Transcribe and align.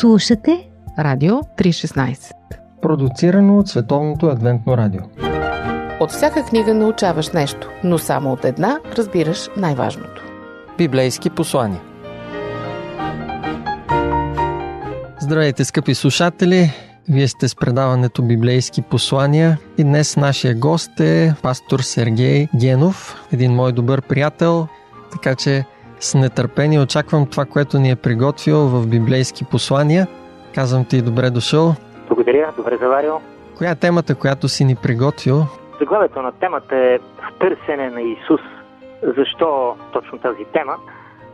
Слушате 0.00 0.68
Радио 0.98 1.34
316 1.34 2.32
Продуцирано 2.82 3.58
от 3.58 3.68
Световното 3.68 4.26
адвентно 4.26 4.76
радио. 4.76 5.00
От 6.00 6.10
всяка 6.10 6.44
книга 6.44 6.74
научаваш 6.74 7.28
нещо, 7.28 7.70
но 7.84 7.98
само 7.98 8.32
от 8.32 8.44
една 8.44 8.78
разбираш 8.96 9.48
най-важното. 9.56 10.22
Библейски 10.78 11.30
послания. 11.30 11.80
Здравейте, 15.20 15.64
скъпи 15.64 15.94
слушатели! 15.94 16.72
Вие 17.08 17.28
сте 17.28 17.48
с 17.48 17.56
предаването 17.56 18.22
Библейски 18.22 18.82
послания. 18.82 19.58
И 19.78 19.84
днес 19.84 20.16
нашия 20.16 20.54
гост 20.54 21.00
е 21.00 21.34
пастор 21.42 21.80
Сергей 21.80 22.48
Генов, 22.56 23.26
един 23.32 23.52
мой 23.52 23.72
добър 23.72 24.02
приятел, 24.02 24.66
така 25.12 25.34
че 25.34 25.64
с 26.00 26.14
нетърпение 26.14 26.80
очаквам 26.80 27.26
това, 27.26 27.44
което 27.44 27.78
ни 27.78 27.90
е 27.90 27.96
приготвил 27.96 28.56
в 28.56 28.86
библейски 28.86 29.44
послания. 29.44 30.06
Казвам 30.54 30.84
ти 30.84 31.02
добре 31.02 31.30
дошъл. 31.30 31.74
Благодаря, 32.08 32.52
добре 32.56 32.76
заварил. 32.76 33.20
Коя 33.58 33.70
е 33.70 33.74
темата, 33.74 34.14
която 34.14 34.48
си 34.48 34.64
ни 34.64 34.76
приготвил? 34.82 35.42
Заглавието 35.78 36.22
на 36.22 36.32
темата 36.32 36.76
е 36.76 36.98
В 36.98 37.38
търсене 37.40 37.90
на 37.90 38.00
Исус. 38.00 38.40
Защо 39.16 39.76
точно 39.92 40.18
тази 40.18 40.44
тема? 40.52 40.76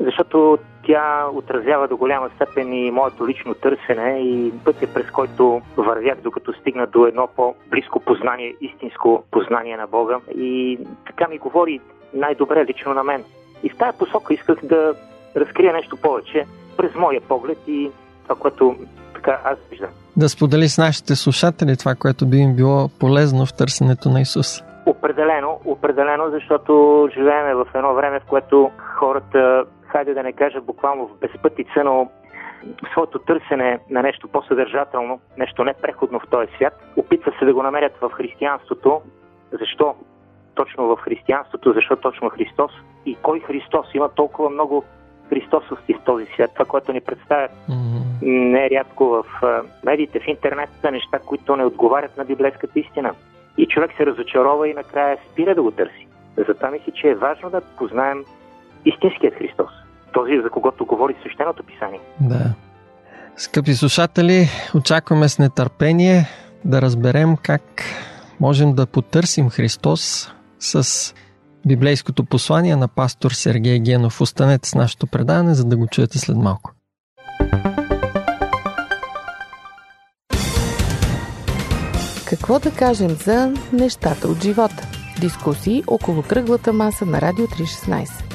Защото 0.01 0.59
тя 0.87 1.27
отразява 1.33 1.89
до 1.89 1.97
голяма 1.97 2.31
степен 2.37 2.73
и 2.73 2.91
моето 2.91 3.29
лично 3.29 3.55
търсене 3.55 4.19
и 4.21 4.53
пътя 4.65 4.87
през 4.95 5.11
който 5.11 5.63
вървях, 5.77 6.19
докато 6.21 6.53
стигна 6.53 6.87
до 6.87 7.07
едно 7.07 7.29
по-близко 7.37 8.01
познание, 8.01 8.55
истинско 8.61 9.25
познание 9.31 9.77
на 9.77 9.87
Бога. 9.87 10.17
И 10.37 10.79
така 11.07 11.29
ми 11.29 11.39
говори 11.39 11.81
най-добре 12.15 12.65
лично 12.65 12.95
на 12.95 13.03
мен. 13.03 13.25
И 13.63 13.71
в 13.71 13.77
тази 13.77 13.99
посока 13.99 14.35
исках 14.35 14.59
да 14.63 14.95
разкрия 15.37 15.73
нещо 15.73 15.97
повече 15.97 16.47
през 16.77 16.95
моя 16.95 17.21
поглед 17.21 17.59
и 17.67 17.91
това, 18.23 18.35
което 18.35 18.77
така 19.15 19.41
аз 19.45 19.59
виждам. 19.71 19.91
Да 20.17 20.29
сподели 20.29 20.69
с 20.69 20.79
нашите 20.79 21.15
слушатели 21.17 21.77
това, 21.77 21.95
което 21.95 22.27
би 22.27 22.37
им 22.37 22.57
било 22.57 22.89
полезно 23.01 23.47
в 23.47 23.55
търсенето 23.55 24.09
на 24.09 24.21
Исус. 24.21 24.63
Определено, 24.87 25.61
определено, 25.65 26.31
защото 26.31 27.09
живееме 27.15 27.55
в 27.55 27.67
едно 27.75 27.95
време, 27.95 28.21
в 28.21 28.25
което 28.29 28.71
хората, 28.99 29.65
хайде 29.87 30.15
да 30.15 30.23
не 30.23 30.33
кажа 30.33 30.61
буквално 30.61 31.07
в 31.09 31.19
безпътица, 31.21 31.85
но 31.85 32.11
своето 32.93 33.19
търсене 33.19 33.79
на 33.91 34.03
нещо 34.03 34.29
по-съдържателно, 34.29 35.21
нещо 35.39 35.65
непреходно 35.65 36.21
в 36.21 36.31
този 36.31 36.47
свят, 36.57 36.75
опитва 36.97 37.33
се 37.39 37.45
да 37.45 37.55
го 37.55 37.63
намерят 37.63 37.93
в 38.01 38.11
християнството. 38.11 39.01
Защо? 39.61 39.95
Точно 40.55 40.87
в 40.87 40.97
християнството, 40.97 41.73
защо 41.73 41.97
точно 41.97 42.31
Христос 42.31 42.71
и 43.07 43.15
кой 43.23 43.41
Христос. 43.41 43.87
Има 43.95 44.09
толкова 44.09 44.51
много 44.51 44.85
христосовски 45.29 45.95
в 45.95 46.05
този 46.05 46.27
свят. 46.35 46.51
Това, 46.55 46.65
което 46.65 46.93
ни 46.93 47.01
представят 47.01 47.51
mm-hmm. 47.51 48.51
нерядко 48.53 49.05
в 49.05 49.25
медиите, 49.85 50.21
в 50.21 50.29
интернет, 50.29 50.71
са 50.81 50.91
неща, 50.91 51.19
които 51.19 51.57
не 51.57 51.65
отговарят 51.65 52.17
на 52.17 52.25
библейската 52.25 52.81
истина. 52.81 53.15
И 53.59 53.67
човек 53.67 53.91
се 53.97 54.07
разочарова 54.07 54.69
и 54.69 54.75
накрая 54.75 55.19
спира 55.33 55.55
да 55.55 55.63
го 55.63 55.71
търси. 55.71 56.07
Затова 56.49 56.71
мисля, 56.71 56.93
че 56.95 57.09
е 57.09 57.15
важно 57.15 57.51
да 57.51 57.61
познаем 57.61 58.25
истинският 58.85 59.35
Христос. 59.35 59.71
Този, 60.13 60.41
за 60.43 60.51
когото 60.51 60.87
говори 60.87 61.15
свещеното 61.21 61.63
писание. 61.63 62.01
Да. 62.21 62.55
Скъпи 63.37 63.75
слушатели, 63.75 64.49
очакваме 64.75 65.29
с 65.29 65.39
нетърпение 65.39 66.27
да 66.65 66.83
разберем 66.83 67.37
как 67.43 67.63
можем 68.41 68.75
да 68.75 68.87
потърсим 68.87 69.51
Христос 69.51 70.33
с 70.63 71.15
библейското 71.67 72.25
послание 72.25 72.77
на 72.77 72.89
пастор 72.89 73.31
Сергей 73.31 73.79
Генов. 73.79 74.21
Останете 74.21 74.69
с 74.69 74.75
нашето 74.75 75.07
предаване, 75.07 75.55
за 75.55 75.65
да 75.69 75.77
го 75.77 75.87
чуете 75.87 76.19
след 76.19 76.37
малко. 76.37 76.71
Какво 82.29 82.59
да 82.59 82.71
кажем 82.79 83.09
за 83.09 83.55
нещата 83.73 84.29
от 84.29 84.43
живота? 84.43 84.83
Дискусии 85.21 85.83
около 85.87 86.23
кръглата 86.23 86.73
маса 86.73 87.07
на 87.07 87.21
Радио 87.21 87.47
316. 87.47 88.33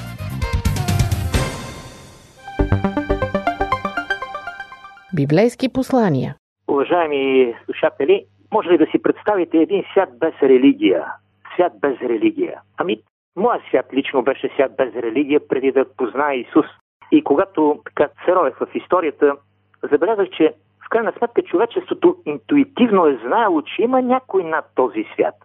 Библейски 5.16 5.70
послания 5.74 6.36
Уважаеми 6.68 7.54
слушатели, 7.66 8.26
може 8.54 8.70
ли 8.70 8.78
да 8.78 8.86
си 8.86 9.02
представите 9.04 9.58
един 9.58 9.84
свят 9.94 10.10
без 10.20 10.34
религия? 10.44 11.06
Свят 11.58 11.74
без 11.82 12.02
религия. 12.02 12.62
Ами, 12.78 12.98
моят 13.36 13.62
свят 13.70 13.86
лично 13.94 14.24
беше 14.24 14.50
свят 14.56 14.72
без 14.78 14.96
религия, 14.96 15.48
преди 15.48 15.72
да 15.72 15.86
познае 15.98 16.36
Исус. 16.36 16.66
И 17.12 17.24
когато 17.24 17.80
така 17.86 18.10
се 18.26 18.36
роех 18.36 18.58
в 18.58 18.68
историята, 18.76 19.36
забелязах, 19.92 20.30
че 20.30 20.54
в 20.86 20.90
крайна 20.90 21.14
сметка 21.18 21.42
човечеството 21.42 22.18
интуитивно 22.26 23.06
е 23.06 23.20
знаело, 23.26 23.62
че 23.62 23.82
има 23.82 24.02
някой 24.02 24.44
над 24.44 24.66
този 24.76 25.06
свят. 25.14 25.36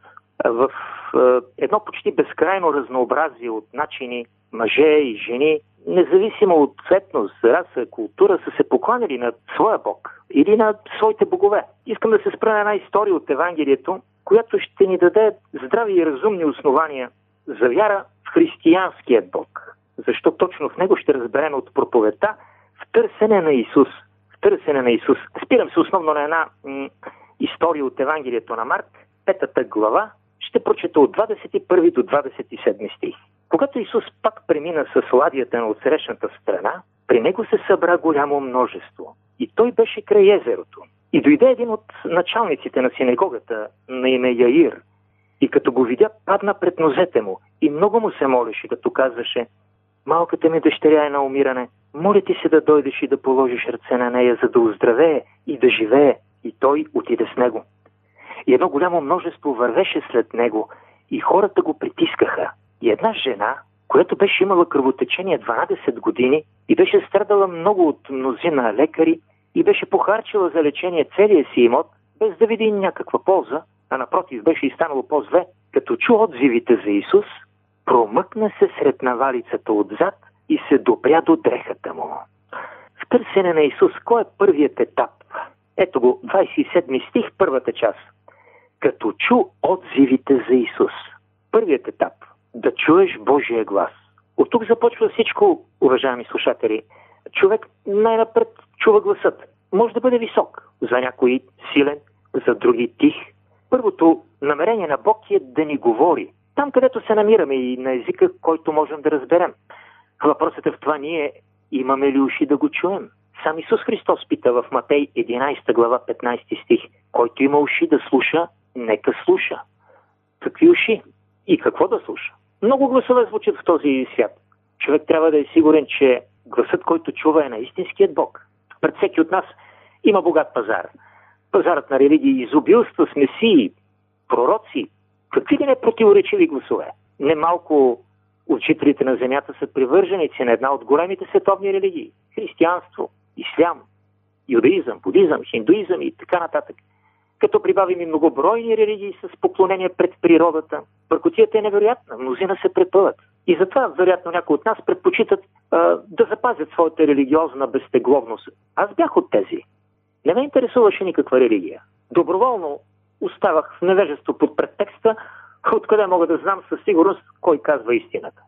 В 0.44 0.70
е, 1.14 1.64
едно 1.64 1.80
почти 1.84 2.12
безкрайно 2.12 2.72
разнообразие 2.72 3.50
от 3.50 3.64
начини 3.74 4.26
мъже 4.52 4.82
и 4.82 5.16
жени, 5.16 5.60
независимо 5.86 6.54
от 6.54 6.74
цветност, 6.88 7.44
раса, 7.44 7.86
култура, 7.90 8.38
са 8.44 8.50
се 8.56 8.68
покланили 8.68 9.18
на 9.18 9.32
своя 9.54 9.78
Бог 9.78 10.24
или 10.30 10.56
на 10.56 10.74
своите 10.96 11.24
богове. 11.24 11.62
Искам 11.86 12.10
да 12.10 12.18
се 12.18 12.36
спра 12.36 12.52
на 12.52 12.58
една 12.60 12.74
история 12.74 13.14
от 13.14 13.30
Евангелието, 13.30 14.00
която 14.32 14.58
ще 14.58 14.86
ни 14.86 14.98
даде 14.98 15.32
здрави 15.64 15.92
и 15.92 16.06
разумни 16.06 16.44
основания 16.44 17.10
за 17.46 17.68
вяра 17.68 18.04
в 18.24 18.32
християнският 18.34 19.30
Бог. 19.30 19.76
Защо 20.08 20.30
точно 20.30 20.68
в 20.68 20.76
него 20.76 20.96
ще 20.96 21.14
разберем 21.14 21.54
от 21.54 21.74
проповедта 21.74 22.34
в 22.74 22.92
търсене 22.92 23.40
на 23.40 23.52
Исус. 23.52 23.88
В 24.36 24.40
търсене 24.40 24.82
на 24.82 24.90
Исус. 24.90 25.18
Спирам 25.44 25.70
се 25.70 25.80
основно 25.80 26.14
на 26.14 26.22
една 26.22 26.46
м- 26.64 26.88
история 27.40 27.84
от 27.84 28.00
Евангелието 28.00 28.56
на 28.56 28.64
Марк, 28.64 28.86
петата 29.26 29.64
глава. 29.64 30.10
Ще 30.40 30.64
прочета 30.64 31.00
от 31.00 31.16
21 31.16 31.92
до 31.92 32.02
27 32.02 32.96
стих. 32.96 33.16
Когато 33.48 33.78
Исус 33.78 34.04
пак 34.22 34.42
премина 34.46 34.86
с 34.92 35.12
ладията 35.12 35.58
на 35.58 35.66
отсрещната 35.66 36.28
страна, 36.42 36.82
при 37.06 37.20
него 37.20 37.44
се 37.44 37.58
събра 37.66 37.98
голямо 37.98 38.40
множество. 38.40 39.16
И 39.38 39.50
той 39.54 39.72
беше 39.72 40.02
край 40.02 40.30
езерото. 40.30 40.82
И 41.12 41.20
дойде 41.20 41.50
един 41.50 41.70
от 41.70 41.84
началниците 42.04 42.82
на 42.82 42.90
синагогата 42.96 43.68
на 43.88 44.08
име 44.08 44.30
Яир. 44.30 44.80
И 45.40 45.48
като 45.48 45.72
го 45.72 45.84
видя, 45.84 46.08
падна 46.26 46.54
пред 46.54 46.80
нозете 46.80 47.20
му 47.22 47.40
и 47.60 47.70
много 47.70 48.00
му 48.00 48.10
се 48.10 48.26
молеше, 48.26 48.68
като 48.68 48.90
казваше 48.90 49.46
Малката 50.06 50.50
ми 50.50 50.60
дъщеря 50.60 51.06
е 51.06 51.10
на 51.10 51.22
умиране. 51.22 51.68
Моля 51.94 52.20
ти 52.20 52.34
се 52.42 52.48
да 52.48 52.60
дойдеш 52.60 53.02
и 53.02 53.08
да 53.08 53.22
положиш 53.22 53.66
ръце 53.66 53.96
на 53.96 54.10
нея, 54.10 54.38
за 54.42 54.48
да 54.48 54.60
оздравее 54.60 55.22
и 55.46 55.58
да 55.58 55.70
живее. 55.70 56.16
И 56.44 56.54
той 56.60 56.84
отиде 56.94 57.26
с 57.34 57.36
него. 57.36 57.64
И 58.46 58.54
едно 58.54 58.68
голямо 58.68 59.00
множество 59.00 59.54
вървеше 59.54 60.02
след 60.10 60.34
него 60.34 60.68
и 61.10 61.20
хората 61.20 61.62
го 61.62 61.78
притискаха. 61.78 62.50
И 62.82 62.90
една 62.90 63.12
жена, 63.12 63.56
която 63.88 64.16
беше 64.16 64.42
имала 64.42 64.68
кръвотечение 64.68 65.38
12 65.38 66.00
години 66.00 66.42
и 66.68 66.74
беше 66.74 67.06
страдала 67.08 67.46
много 67.46 67.88
от 67.88 68.10
мнозина 68.10 68.74
лекари, 68.74 69.20
и 69.54 69.62
беше 69.62 69.86
похарчила 69.86 70.50
за 70.50 70.62
лечение 70.62 71.08
целия 71.16 71.46
си 71.54 71.60
имот, 71.60 71.86
без 72.18 72.36
да 72.38 72.46
види 72.46 72.72
някаква 72.72 73.24
полза, 73.24 73.62
а 73.90 73.96
напротив 73.96 74.42
беше 74.42 74.66
и 74.66 74.70
станало 74.70 75.08
по-зле, 75.08 75.46
като 75.72 75.96
чу 75.96 76.14
отзивите 76.14 76.76
за 76.84 76.90
Исус, 76.90 77.26
промъкна 77.84 78.50
се 78.58 78.70
сред 78.78 79.02
навалицата 79.02 79.72
отзад 79.72 80.14
и 80.48 80.60
се 80.68 80.78
допря 80.78 81.22
до 81.22 81.36
дрехата 81.36 81.94
му. 81.94 82.10
В 83.04 83.08
търсене 83.08 83.52
на 83.52 83.62
Исус, 83.62 83.92
кой 84.04 84.22
е 84.22 84.24
първият 84.38 84.80
етап? 84.80 85.10
Ето 85.76 86.00
го, 86.00 86.20
27 86.24 87.08
стих, 87.08 87.24
първата 87.38 87.72
част. 87.72 87.98
Като 88.80 89.12
чу 89.12 89.44
отзивите 89.62 90.44
за 90.48 90.54
Исус. 90.54 90.92
Първият 91.52 91.88
етап– 91.88 92.12
да 92.54 92.74
чуеш 92.74 93.18
Божия 93.18 93.64
глас. 93.64 93.90
От 94.36 94.50
тук 94.50 94.66
започва 94.66 95.08
всичко, 95.08 95.64
уважаеми 95.80 96.24
слушатели. 96.24 96.82
Човек 97.32 97.66
най-напред 97.86 98.48
чува 98.82 99.00
гласът. 99.00 99.42
Може 99.72 99.94
да 99.94 100.00
бъде 100.00 100.18
висок, 100.18 100.62
за 100.80 101.00
някой 101.00 101.40
силен, 101.72 101.98
за 102.46 102.54
други 102.54 102.92
тих. 102.98 103.14
Първото 103.70 104.22
намерение 104.42 104.86
на 104.86 104.96
Бог 104.96 105.30
е 105.30 105.38
да 105.40 105.64
ни 105.64 105.76
говори. 105.76 106.32
Там, 106.54 106.72
където 106.72 107.06
се 107.06 107.14
намираме 107.14 107.54
и 107.54 107.76
на 107.76 107.92
езика, 107.92 108.30
който 108.40 108.72
можем 108.72 109.02
да 109.02 109.10
разберем. 109.10 109.54
Въпросът 110.24 110.66
е 110.66 110.70
в 110.70 110.80
това 110.80 110.98
ние 110.98 111.32
имаме 111.72 112.12
ли 112.12 112.20
уши 112.20 112.46
да 112.46 112.56
го 112.56 112.68
чуем? 112.68 113.08
Сам 113.42 113.58
Исус 113.58 113.80
Христос 113.80 114.28
пита 114.28 114.52
в 114.52 114.64
Матей 114.72 115.06
11 115.16 115.72
глава 115.72 116.00
15 116.08 116.64
стих. 116.64 116.80
Който 117.12 117.42
има 117.42 117.58
уши 117.58 117.86
да 117.86 117.98
слуша, 118.08 118.48
нека 118.76 119.12
слуша. 119.24 119.60
Какви 120.40 120.70
уши? 120.70 121.02
И 121.46 121.58
какво 121.58 121.88
да 121.88 122.00
слуша? 122.04 122.32
Много 122.62 122.88
гласове 122.88 123.24
звучат 123.24 123.56
в 123.56 123.64
този 123.64 124.06
свят. 124.14 124.32
Човек 124.78 125.02
трябва 125.08 125.30
да 125.30 125.38
е 125.38 125.44
сигурен, 125.52 125.86
че 125.98 126.22
гласът, 126.46 126.82
който 126.82 127.12
чува 127.12 127.46
е 127.46 127.48
на 127.48 127.58
истинският 127.58 128.14
Бог 128.14 128.46
пред 128.82 128.96
всеки 128.96 129.20
от 129.20 129.30
нас 129.30 129.44
има 130.04 130.22
богат 130.22 130.54
пазар. 130.54 130.88
Пазарът 131.52 131.90
на 131.90 131.98
религии 131.98 132.42
изобилства 132.42 133.06
с 133.12 133.16
месии, 133.16 133.72
пророци, 134.28 134.88
какви 135.30 135.58
ли 135.58 135.66
не 135.66 135.80
противоречиви 135.80 136.46
гласове. 136.46 136.90
Немалко 137.20 138.00
учителите 138.46 139.04
на 139.04 139.16
земята 139.16 139.54
са 139.58 139.66
привърженици 139.66 140.44
на 140.44 140.52
една 140.52 140.72
от 140.74 140.84
големите 140.84 141.26
световни 141.30 141.72
религии– 141.72 142.12
християнство, 142.34 143.10
ислям, 143.36 143.80
юдаизъм, 144.48 144.98
будизъм, 144.98 145.40
хиндуизъм 145.50 146.02
и 146.02 146.12
така 146.12 146.38
нататък. 146.38 146.76
Като 147.42 147.62
прибавим 147.62 148.00
и 148.00 148.06
многобройни 148.06 148.76
религии 148.76 149.16
с 149.22 149.40
поклонение 149.40 149.88
пред 149.88 150.14
природата, 150.22 150.80
бъркотията 151.08 151.58
е 151.58 151.62
невероятна, 151.62 152.16
мнозина 152.18 152.56
се 152.62 152.74
препъват. 152.74 153.16
И 153.46 153.56
затова, 153.60 153.86
вероятно, 153.86 154.30
някои 154.30 154.54
от 154.54 154.64
нас 154.64 154.78
предпочитат 154.86 155.40
а, 155.70 155.98
да 156.08 156.24
запазят 156.30 156.70
своята 156.70 157.06
религиозна 157.06 157.66
безтегловност. 157.66 158.48
Аз 158.76 158.94
бях 158.94 159.16
от 159.16 159.30
тези. 159.30 159.62
Не 160.26 160.34
ме 160.34 160.42
интересуваше 160.42 161.04
никаква 161.04 161.40
религия. 161.40 161.82
Доброволно 162.10 162.80
оставах 163.20 163.78
в 163.78 163.82
невежество 163.82 164.38
под 164.38 164.56
претекста, 164.56 165.16
откъде 165.74 166.06
мога 166.06 166.26
да 166.26 166.36
знам 166.36 166.62
със 166.68 166.84
сигурност 166.84 167.22
кой 167.40 167.58
казва 167.58 167.94
истината. 167.94 168.42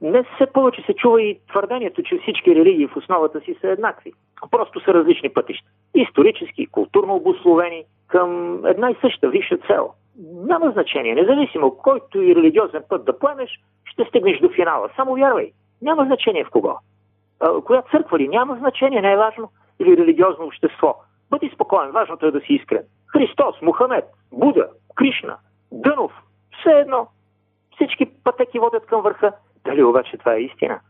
Днес 0.00 0.26
все 0.34 0.46
повече 0.46 0.82
се 0.82 0.94
чува 0.94 1.22
и 1.22 1.40
твърдението, 1.48 2.02
че 2.02 2.18
всички 2.18 2.54
религии 2.54 2.86
в 2.86 2.96
основата 2.96 3.40
си 3.40 3.56
са 3.60 3.68
еднакви. 3.68 4.12
Просто 4.50 4.80
са 4.80 4.94
различни 4.94 5.28
пътища. 5.28 5.68
Исторически, 5.94 6.66
културно 6.66 7.14
обословени 7.14 7.84
към 8.08 8.60
една 8.66 8.90
и 8.90 8.96
съща 9.00 9.28
висша 9.28 9.58
цел. 9.66 9.90
Няма 10.34 10.70
значение. 10.70 11.14
Независимо 11.14 11.76
който 11.76 12.22
и 12.22 12.34
религиозен 12.36 12.82
път 12.88 13.04
да 13.04 13.18
поемеш, 13.18 13.50
ще 13.84 14.04
стигнеш 14.04 14.38
до 14.38 14.48
финала. 14.48 14.88
Само 14.96 15.14
вярвай. 15.14 15.52
Няма 15.82 16.04
значение 16.04 16.44
в 16.44 16.50
кого. 16.50 16.78
А, 17.40 17.60
коя 17.60 17.82
църква 17.82 18.18
ли? 18.18 18.28
Няма 18.28 18.56
значение, 18.56 19.00
не 19.00 19.12
е 19.12 19.16
важно. 19.16 19.48
Или 19.80 19.96
религиозно 19.96 20.44
общество. 20.44 20.96
Бъди 21.30 21.50
спокоен, 21.54 21.90
важното 21.90 22.26
е 22.26 22.30
да 22.30 22.40
си 22.40 22.52
искрен. 22.52 22.82
Христос, 23.06 23.62
Мухамед, 23.62 24.04
Буда, 24.32 24.68
Кришна, 24.94 25.36
Дънов, 25.72 26.12
все 26.60 26.70
едно. 26.70 27.06
Всички 27.74 28.06
пътеки 28.24 28.58
водят 28.58 28.86
към 28.86 29.02
върха. 29.02 29.32
Дали 29.64 29.82
обаче 29.82 30.16
това 30.16 30.34
е 30.34 30.40
истина? 30.40 30.80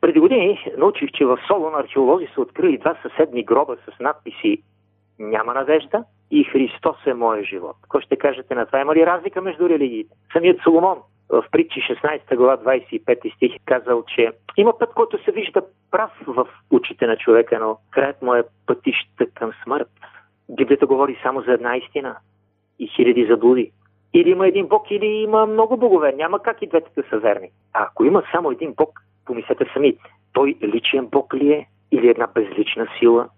Преди 0.00 0.20
години 0.20 0.72
научих, 0.78 1.10
че 1.10 1.24
в 1.24 1.38
Солон 1.46 1.74
археолози 1.74 2.28
са 2.34 2.40
открили 2.40 2.78
два 2.78 2.96
съседни 3.02 3.44
гроба 3.44 3.76
с 3.76 4.00
надписи 4.00 4.62
«Няма 5.18 5.54
надежда» 5.54 6.04
и 6.30 6.44
«Христос 6.44 6.96
е 7.06 7.14
моя 7.14 7.44
живот». 7.44 7.76
Кой 7.88 8.00
ще 8.00 8.16
кажете 8.16 8.54
на 8.54 8.66
това? 8.66 8.80
Има 8.80 8.94
ли 8.94 9.06
разлика 9.06 9.42
между 9.42 9.68
религиите? 9.68 10.14
Самият 10.32 10.60
Соломон 10.62 10.98
в 11.28 11.44
притчи 11.52 11.80
16 11.80 12.36
глава 12.36 12.56
25 12.56 13.34
стих 13.34 13.54
е 13.54 13.58
казал, 13.64 14.04
че 14.14 14.32
има 14.56 14.78
път, 14.78 14.94
който 14.94 15.24
се 15.24 15.32
вижда 15.32 15.62
прав 15.90 16.10
в 16.26 16.46
очите 16.70 17.06
на 17.06 17.16
човека, 17.16 17.58
но 17.58 17.78
краят 17.90 18.22
му 18.22 18.34
е 18.34 18.44
пътища 18.66 19.26
към 19.34 19.52
смърт. 19.64 19.88
Библията 20.48 20.86
говори 20.86 21.18
само 21.22 21.40
за 21.40 21.52
една 21.52 21.76
истина 21.76 22.16
и 22.78 22.88
хиляди 22.88 23.26
заблуди. 23.26 23.72
Или 24.14 24.30
има 24.30 24.48
един 24.48 24.66
бог, 24.66 24.90
или 24.90 25.06
има 25.06 25.46
много 25.46 25.76
богове. 25.76 26.12
Няма 26.12 26.42
как 26.42 26.62
и 26.62 26.66
двете 26.66 26.90
да 26.96 27.02
са 27.10 27.18
верни. 27.18 27.48
А 27.72 27.82
ако 27.82 28.04
има 28.04 28.22
само 28.32 28.50
един 28.50 28.74
бог, 28.74 29.00
помислете 29.26 29.66
сами, 29.72 29.96
той 30.32 30.56
личен 30.62 31.06
бог 31.06 31.34
ли 31.34 31.52
е? 31.52 31.66
Или 31.92 32.08
една 32.08 32.26
безлична 32.34 32.88
сила? 32.98 33.28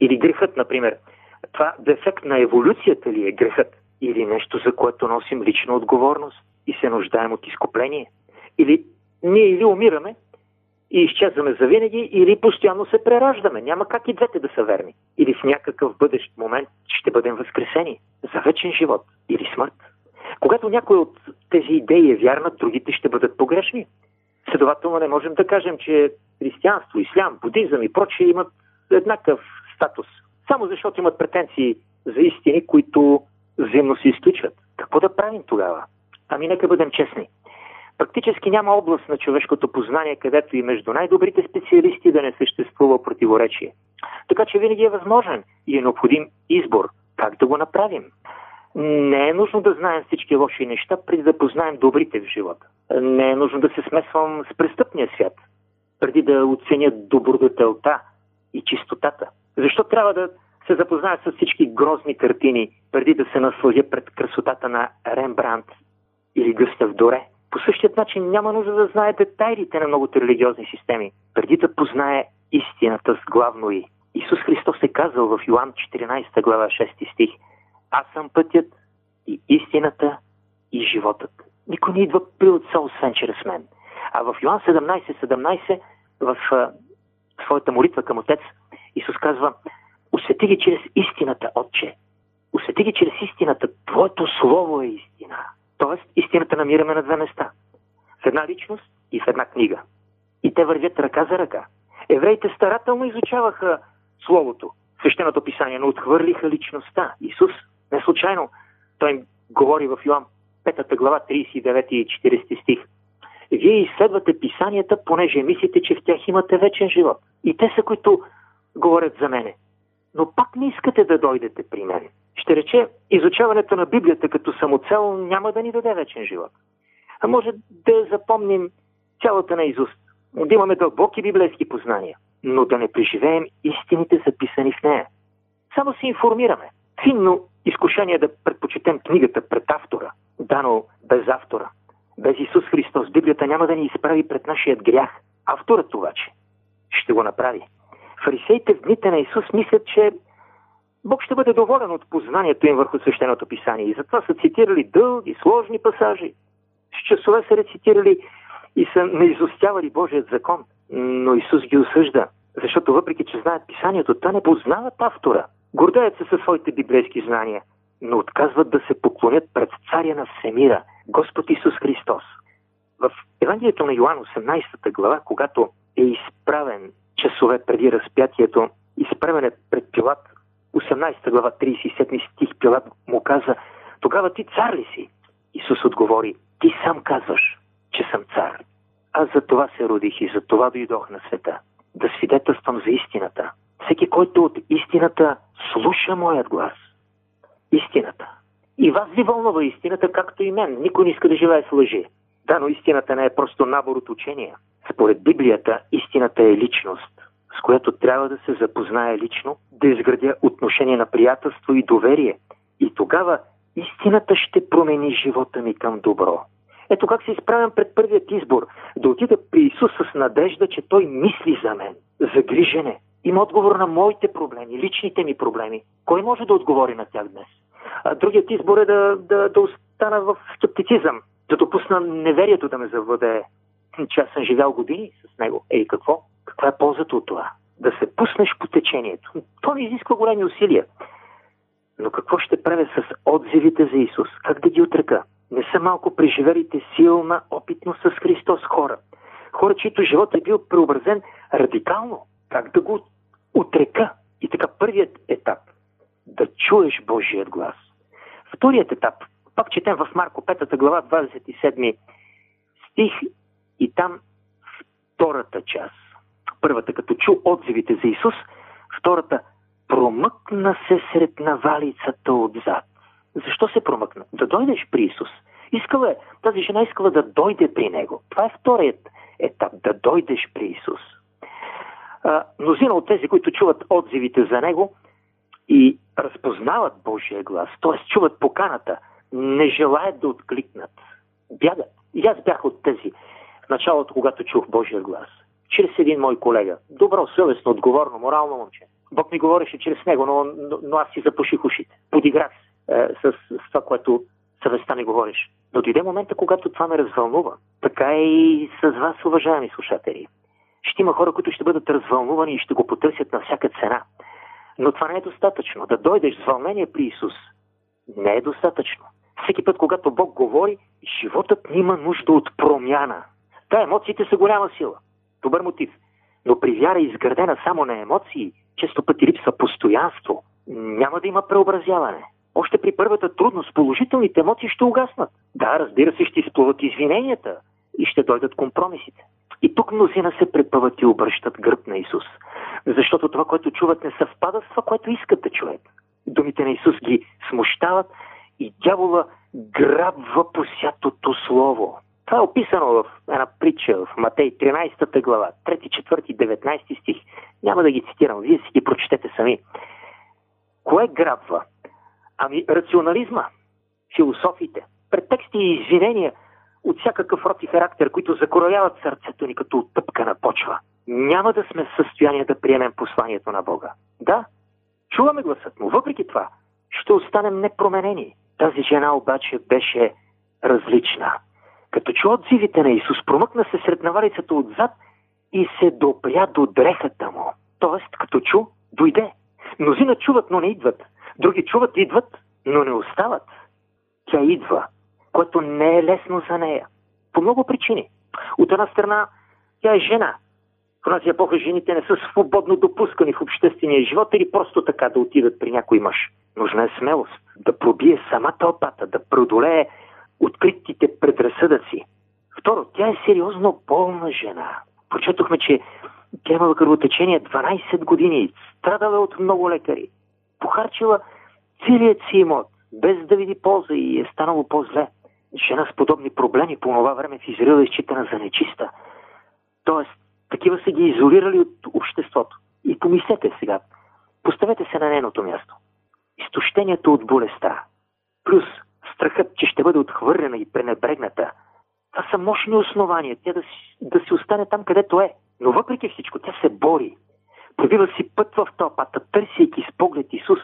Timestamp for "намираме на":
96.56-97.02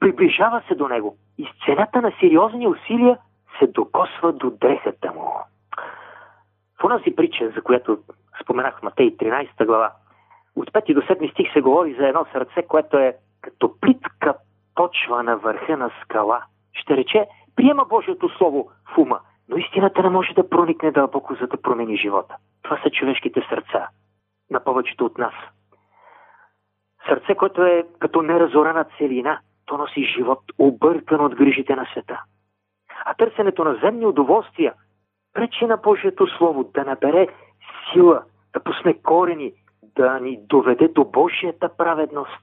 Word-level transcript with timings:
Приближава 0.00 0.62
се 0.68 0.74
до 0.74 0.88
него 0.88 1.16
и 1.38 1.44
с 1.44 1.64
цената 1.64 2.00
на 2.00 2.12
сериозни 2.20 2.68
усилия 2.68 3.18
се 3.58 3.66
докосва 3.66 4.32
до 4.32 4.50
дрехата 4.50 5.12
му. 5.12 5.32
В 6.80 6.84
онази 6.84 7.16
притча, 7.16 7.50
за 7.56 7.62
която 7.62 7.98
споменах 8.42 8.78
в 8.78 8.82
Матей 8.82 9.16
13 9.16 9.66
глава, 9.66 9.92
от 10.56 10.72
5 10.72 10.94
до 10.94 11.00
7 11.00 11.32
стих 11.32 11.52
се 11.52 11.60
говори 11.60 11.94
за 11.94 12.08
едно 12.08 12.26
сърце, 12.32 12.62
което 12.62 12.98
е 12.98 13.16
като 13.40 13.80
плитка 13.80 14.34
почва 14.74 15.22
на 15.22 15.36
върха 15.36 15.76
на 15.76 15.90
скала. 16.02 16.42
Ще 16.72 16.96
рече, 16.96 17.26
приема 17.56 17.84
Божието 17.84 18.28
Слово 18.28 18.70
в 18.94 18.98
ума, 18.98 19.20
но 19.48 19.56
истината 19.56 20.02
не 20.02 20.08
може 20.08 20.34
да 20.34 20.48
проникне 20.48 20.90
дълбоко, 20.90 21.34
за 21.34 21.46
да 21.46 21.62
промени 21.62 21.96
живота. 21.96 22.36
Това 22.62 22.80
са 22.82 22.90
човешките 22.90 23.42
сърца 23.48 23.88
на 24.50 24.64
повечето 24.64 25.04
от 25.04 25.18
нас. 25.18 25.34
Сърце, 27.08 27.34
което 27.34 27.62
е 27.62 27.84
като 27.98 28.22
неразорана 28.22 28.84
целина, 28.98 29.40
то 29.66 29.76
носи 29.76 30.04
живот, 30.04 30.40
объркан 30.58 31.20
от 31.20 31.34
грижите 31.34 31.76
на 31.76 31.86
света. 31.92 32.22
А 33.10 33.14
търсенето 33.14 33.64
на 33.64 33.74
земни 33.74 34.06
удоволствия 34.06 34.74
пречи 35.32 35.66
на 35.66 35.76
Божието 35.76 36.26
Слово 36.26 36.64
да 36.64 36.84
набере 36.84 37.28
сила, 37.92 38.22
да 38.52 38.60
пусне 38.60 38.94
корени, 38.94 39.52
да 39.96 40.20
ни 40.20 40.38
доведе 40.46 40.88
до 40.88 41.04
Божията 41.04 41.76
праведност. 41.76 42.42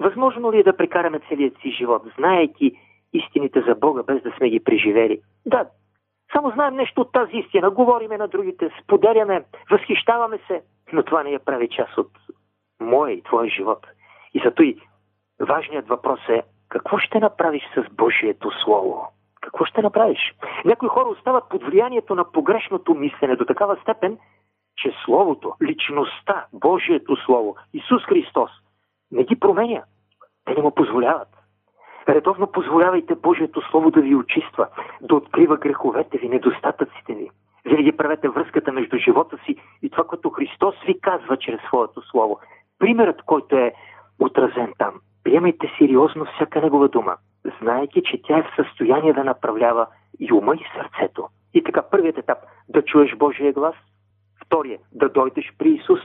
Възможно 0.00 0.52
ли 0.52 0.58
е 0.58 0.62
да 0.62 0.76
прекараме 0.76 1.20
целият 1.28 1.54
си 1.62 1.70
живот, 1.70 2.02
знаейки 2.18 2.72
истините 3.12 3.60
за 3.60 3.74
Бога, 3.74 4.02
без 4.02 4.22
да 4.22 4.32
сме 4.36 4.50
ги 4.50 4.64
преживели? 4.64 5.20
Да, 5.46 5.66
само 6.32 6.50
знаем 6.50 6.74
нещо 6.74 7.00
от 7.00 7.12
тази 7.12 7.36
истина, 7.36 7.70
говориме 7.70 8.18
на 8.18 8.28
другите, 8.28 8.70
споделяме, 8.82 9.44
възхищаваме 9.70 10.38
се, 10.46 10.62
но 10.92 11.02
това 11.02 11.22
не 11.22 11.30
я 11.30 11.38
прави 11.44 11.68
част 11.68 11.98
от 11.98 12.10
моя 12.80 13.14
и 13.14 13.22
твоя 13.22 13.50
живот. 13.50 13.86
И 14.34 14.40
зато 14.44 14.62
и 14.62 14.76
важният 15.40 15.88
въпрос 15.88 16.20
е 16.28 16.42
какво 16.68 16.98
ще 16.98 17.20
направиш 17.20 17.62
с 17.74 17.94
Божието 17.94 18.50
Слово? 18.64 19.17
Какво 19.48 19.64
ще 19.64 19.82
направиш? 19.82 20.18
Някои 20.64 20.88
хора 20.88 21.08
остават 21.08 21.44
под 21.48 21.64
влиянието 21.64 22.14
на 22.14 22.32
погрешното 22.32 22.94
мислене 22.94 23.36
до 23.36 23.44
такава 23.44 23.76
степен, 23.82 24.18
че 24.76 24.92
Словото, 25.04 25.54
личността, 25.62 26.46
Божието 26.52 27.16
Слово, 27.16 27.56
Исус 27.74 28.02
Христос, 28.04 28.50
не 29.10 29.24
ги 29.24 29.40
променя. 29.40 29.82
Те 30.44 30.54
не 30.54 30.62
му 30.62 30.70
позволяват. 30.70 31.28
Редовно 32.08 32.46
позволявайте 32.46 33.14
Божието 33.14 33.60
Слово 33.70 33.90
да 33.90 34.00
ви 34.00 34.14
очиства, 34.14 34.66
да 35.00 35.14
открива 35.14 35.56
греховете 35.56 36.18
ви, 36.18 36.28
недостатъците 36.28 37.14
ви. 37.14 37.30
Винаги 37.64 37.92
правете 37.92 38.28
връзката 38.28 38.72
между 38.72 38.96
живота 38.96 39.38
си 39.44 39.56
и 39.82 39.90
това, 39.90 40.04
което 40.04 40.30
Христос 40.30 40.74
ви 40.86 41.00
казва 41.00 41.36
чрез 41.36 41.60
своето 41.68 42.02
Слово. 42.10 42.38
Примерът, 42.78 43.22
който 43.22 43.56
е 43.56 43.72
отразен 44.18 44.72
там. 44.78 44.94
Приемайте 45.24 45.72
сериозно 45.78 46.24
всяка 46.24 46.60
негова 46.60 46.88
дума, 46.88 47.16
знаеки, 47.62 48.02
че 48.02 48.22
тя 48.22 48.38
е 48.38 48.42
в 48.42 48.56
състояние 48.56 49.12
да 49.12 49.24
направлява 49.24 49.86
и 50.20 50.32
ума 50.32 50.54
и 50.54 50.64
сърцето. 50.76 51.28
И 51.54 51.64
така, 51.64 51.82
първият 51.90 52.18
етап– 52.18 52.38
да 52.68 52.82
чуеш 52.82 53.16
Божия 53.16 53.52
глас. 53.52 53.74
Втория– 54.44 54.78
да 54.92 55.08
дойдеш 55.08 55.52
при 55.58 55.68
Исус. 55.68 56.00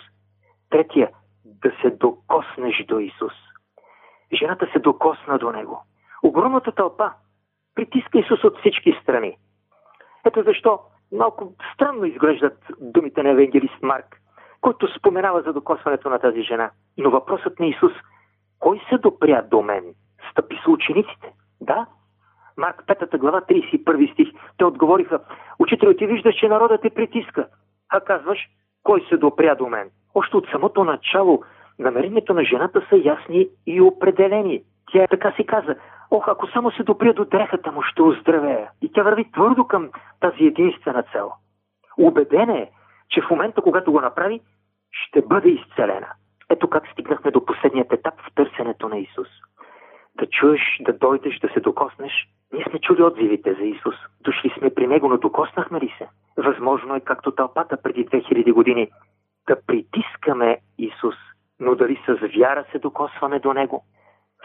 Третия– 0.70 1.10
да 1.46 1.72
се 1.82 1.90
докоснеш 1.90 2.86
до 2.88 3.00
Исус. 3.00 3.34
Жената 4.34 4.68
се 4.74 4.80
докосна 4.80 5.38
до 5.38 5.52
Него. 5.52 5.84
Огромната 6.24 6.72
тълпа 6.72 7.12
притиска 7.76 8.20
Исус 8.20 8.44
от 8.44 8.60
всички 8.60 9.00
страни. 9.02 9.38
Ето 10.26 10.44
защо 10.44 10.80
малко 11.12 11.54
странно 11.74 12.06
изглеждат 12.06 12.58
думите 12.80 13.24
на 13.24 13.30
евангелист 13.30 13.82
Марк, 13.82 14.22
който 14.62 14.88
споменава 15.00 15.42
за 15.42 15.54
докосването 15.54 16.10
на 16.10 16.20
тази 16.20 16.42
жена. 16.42 16.72
Но 16.98 17.12
въпросът 17.12 17.60
на 17.60 17.66
Исус– 17.66 17.92
кой 18.64 18.82
се 18.90 18.98
допря 18.98 19.44
до 19.52 19.62
мен? 19.62 19.94
Стъпи 20.32 20.60
са 20.64 20.72
учениците. 20.72 21.34
Да. 21.64 21.86
Марк 22.58 22.84
5 22.88 23.18
глава 23.18 23.42
31 23.42 24.14
стих. 24.14 24.28
Те 24.58 24.66
отговориха, 24.66 25.20
учителю, 25.60 25.94
ти 25.94 26.08
виждаш, 26.08 26.36
че 26.36 26.48
народът 26.48 26.82
те 26.82 26.90
притиска. 26.90 27.48
А 27.90 28.02
казваш, 28.02 28.40
кой 28.84 29.06
се 29.10 29.18
допря 29.18 29.56
до 29.56 29.70
мен? 29.70 29.90
Още 30.16 30.38
от 30.38 30.48
самото 30.52 30.84
начало 30.84 31.44
намерението 31.80 32.34
на 32.34 32.44
жената 32.44 32.86
са 32.90 32.98
ясни 32.98 33.48
и 33.68 33.82
определени. 33.82 34.64
Тя 34.92 35.08
така 35.08 35.32
си 35.32 35.46
каза, 35.46 35.76
ох, 36.12 36.28
ако 36.28 36.48
само 36.48 36.72
се 36.72 36.84
допря 36.84 37.14
до 37.14 37.26
дрехата 37.26 37.72
му, 37.72 37.82
ще 37.82 38.02
оздравея. 38.02 38.70
И 38.82 38.92
тя 38.92 39.04
върви 39.04 39.32
твърдо 39.32 39.68
към 39.68 39.90
тази 40.20 40.44
единствена 40.44 41.04
цел. 41.04 41.32
Убедена 41.98 42.58
е, 42.58 42.70
че 43.10 43.22
в 43.22 43.30
момента, 43.30 43.62
когато 43.62 43.92
го 43.92 44.02
направи, 44.02 44.42
ще 44.92 45.22
бъде 45.22 45.50
изцелена. 45.50 46.08
Ето 46.50 46.70
как 46.70 46.88
стигнахме 46.88 47.32
до 47.32 47.46
последният 47.46 47.94
етап 47.94 48.14
в 48.22 48.36
търсенето 48.36 48.90
на 48.90 48.98
Исус. 48.98 49.28
Да 50.18 50.26
чуеш, 50.26 50.62
да 50.82 50.94
дойдеш, 50.94 51.40
да 51.40 51.50
се 51.50 51.60
докоснеш. 51.60 52.28
Ние 52.54 52.66
сме 52.70 52.80
чули 52.80 53.04
отзивите 53.04 53.54
за 53.54 53.64
Исус. 53.64 53.96
Дошли 54.22 54.54
сме 54.58 54.70
при 54.70 54.88
Него, 54.88 55.10
но 55.10 55.18
докоснахме 55.18 55.80
ли 55.80 55.96
се? 55.98 56.08
Възможно 56.38 56.96
е, 56.96 57.00
както 57.00 57.32
тълпата 57.32 57.78
преди 57.84 58.06
2000 58.06 58.54
години, 58.54 58.90
да 59.48 59.56
притискаме 59.68 60.58
Исус, 60.78 61.16
но 61.60 61.76
дали 61.76 62.00
с 62.06 62.14
вяра 62.38 62.66
се 62.72 62.80
докосваме 62.80 63.40
до 63.40 63.54
Него? 63.54 63.84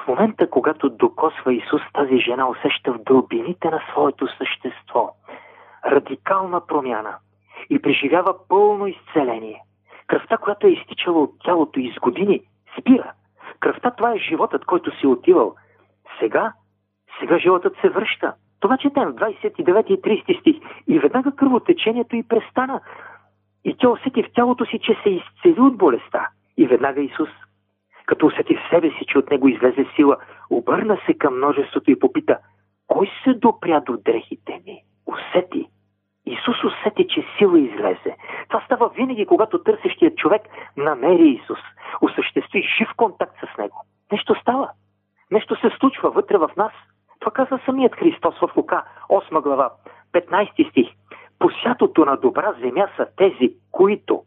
В 0.05 0.09
момента, 0.09 0.51
когато 0.51 0.91
докосва 0.91 1.55
Исус, 1.55 1.83
тази 1.95 2.19
жена 2.19 2.49
усеща 2.49 2.93
в 2.93 3.03
дълбините 3.03 3.71
на 3.71 3.83
своето 3.93 4.27
същество 4.39 5.15
радикална 5.87 6.67
промяна 6.67 7.17
и 7.71 7.83
преживява 7.83 8.35
пълно 8.49 8.87
изцеление. 8.87 9.63
Кръвта, 10.07 10.37
която 10.37 10.67
е 10.67 10.71
изтичала 10.71 11.23
от 11.23 11.31
тялото 11.45 11.81
из 11.81 11.95
години, 11.95 12.41
спира. 12.79 13.13
Кръвта, 13.61 13.91
това 13.91 14.13
е 14.15 14.19
животът, 14.19 14.65
който 14.65 14.99
си 14.99 15.07
отивал. 15.07 15.55
Сега, 16.19 16.53
сега 17.21 17.39
животът 17.39 17.77
се 17.81 17.89
връща. 17.89 18.35
Това 18.61 18.77
четем 18.77 19.09
в 19.09 19.15
29 19.15 19.87
и 19.87 20.03
30 20.03 20.41
стих. 20.41 20.57
И 20.87 20.99
веднага 20.99 21.37
кръвотечението 21.37 22.17
и 22.17 22.29
престана. 22.29 22.81
И 23.65 23.77
тя 23.79 23.89
усети 23.89 24.23
в 24.23 24.33
тялото 24.35 24.67
си, 24.67 24.79
че 24.83 24.97
се 25.03 25.11
изцели 25.11 25.61
от 25.61 25.77
болестта. 25.77 26.29
И 26.57 26.67
веднага 26.67 27.01
Исус, 27.01 27.29
като 28.07 28.27
усети 28.27 28.57
в 28.57 28.71
себе 28.71 28.91
си, 28.91 29.05
че 29.09 29.19
от 29.19 29.31
него 29.31 29.49
излезе 29.49 29.87
сила, 29.97 30.17
обърна 30.51 30.99
се 31.07 31.15
към 31.15 31.37
множеството 31.37 31.91
и 31.91 31.99
попита, 31.99 32.39
кой 32.87 33.11
се 33.25 33.35
допря 33.35 33.81
до 33.81 33.97
дрехите 33.97 34.61
ми? 34.67 34.83
Усети, 35.07 35.69
Исус 36.27 36.65
усети, 36.65 37.07
че 37.09 37.25
сила 37.39 37.61
излезе. 37.61 38.17
Това 38.49 38.63
става 38.65 38.89
винаги, 38.89 39.27
когато 39.27 39.63
търсещият 39.63 40.17
човек 40.17 40.43
намери 40.77 41.29
Исус, 41.29 41.59
осъществи 42.01 42.63
жив 42.79 42.89
контакт 42.97 43.37
с 43.39 43.59
Него. 43.59 43.77
Нещо 44.13 44.35
става. 44.41 44.71
Нещо 45.31 45.57
се 45.57 45.77
случва 45.79 46.11
вътре 46.11 46.39
в 46.39 46.51
нас. 46.57 46.73
Това 47.21 47.33
каза 47.33 47.59
самият 47.65 47.95
Христос 47.95 48.35
в 48.41 48.57
Лука, 48.57 48.85
8 49.09 49.43
глава, 49.43 49.71
15 50.13 50.71
стих. 50.71 50.89
Посятото 51.39 52.05
на 52.05 52.17
добра 52.17 52.55
земя 52.61 52.89
са 52.97 53.07
тези, 53.17 53.55
които, 53.73 54.23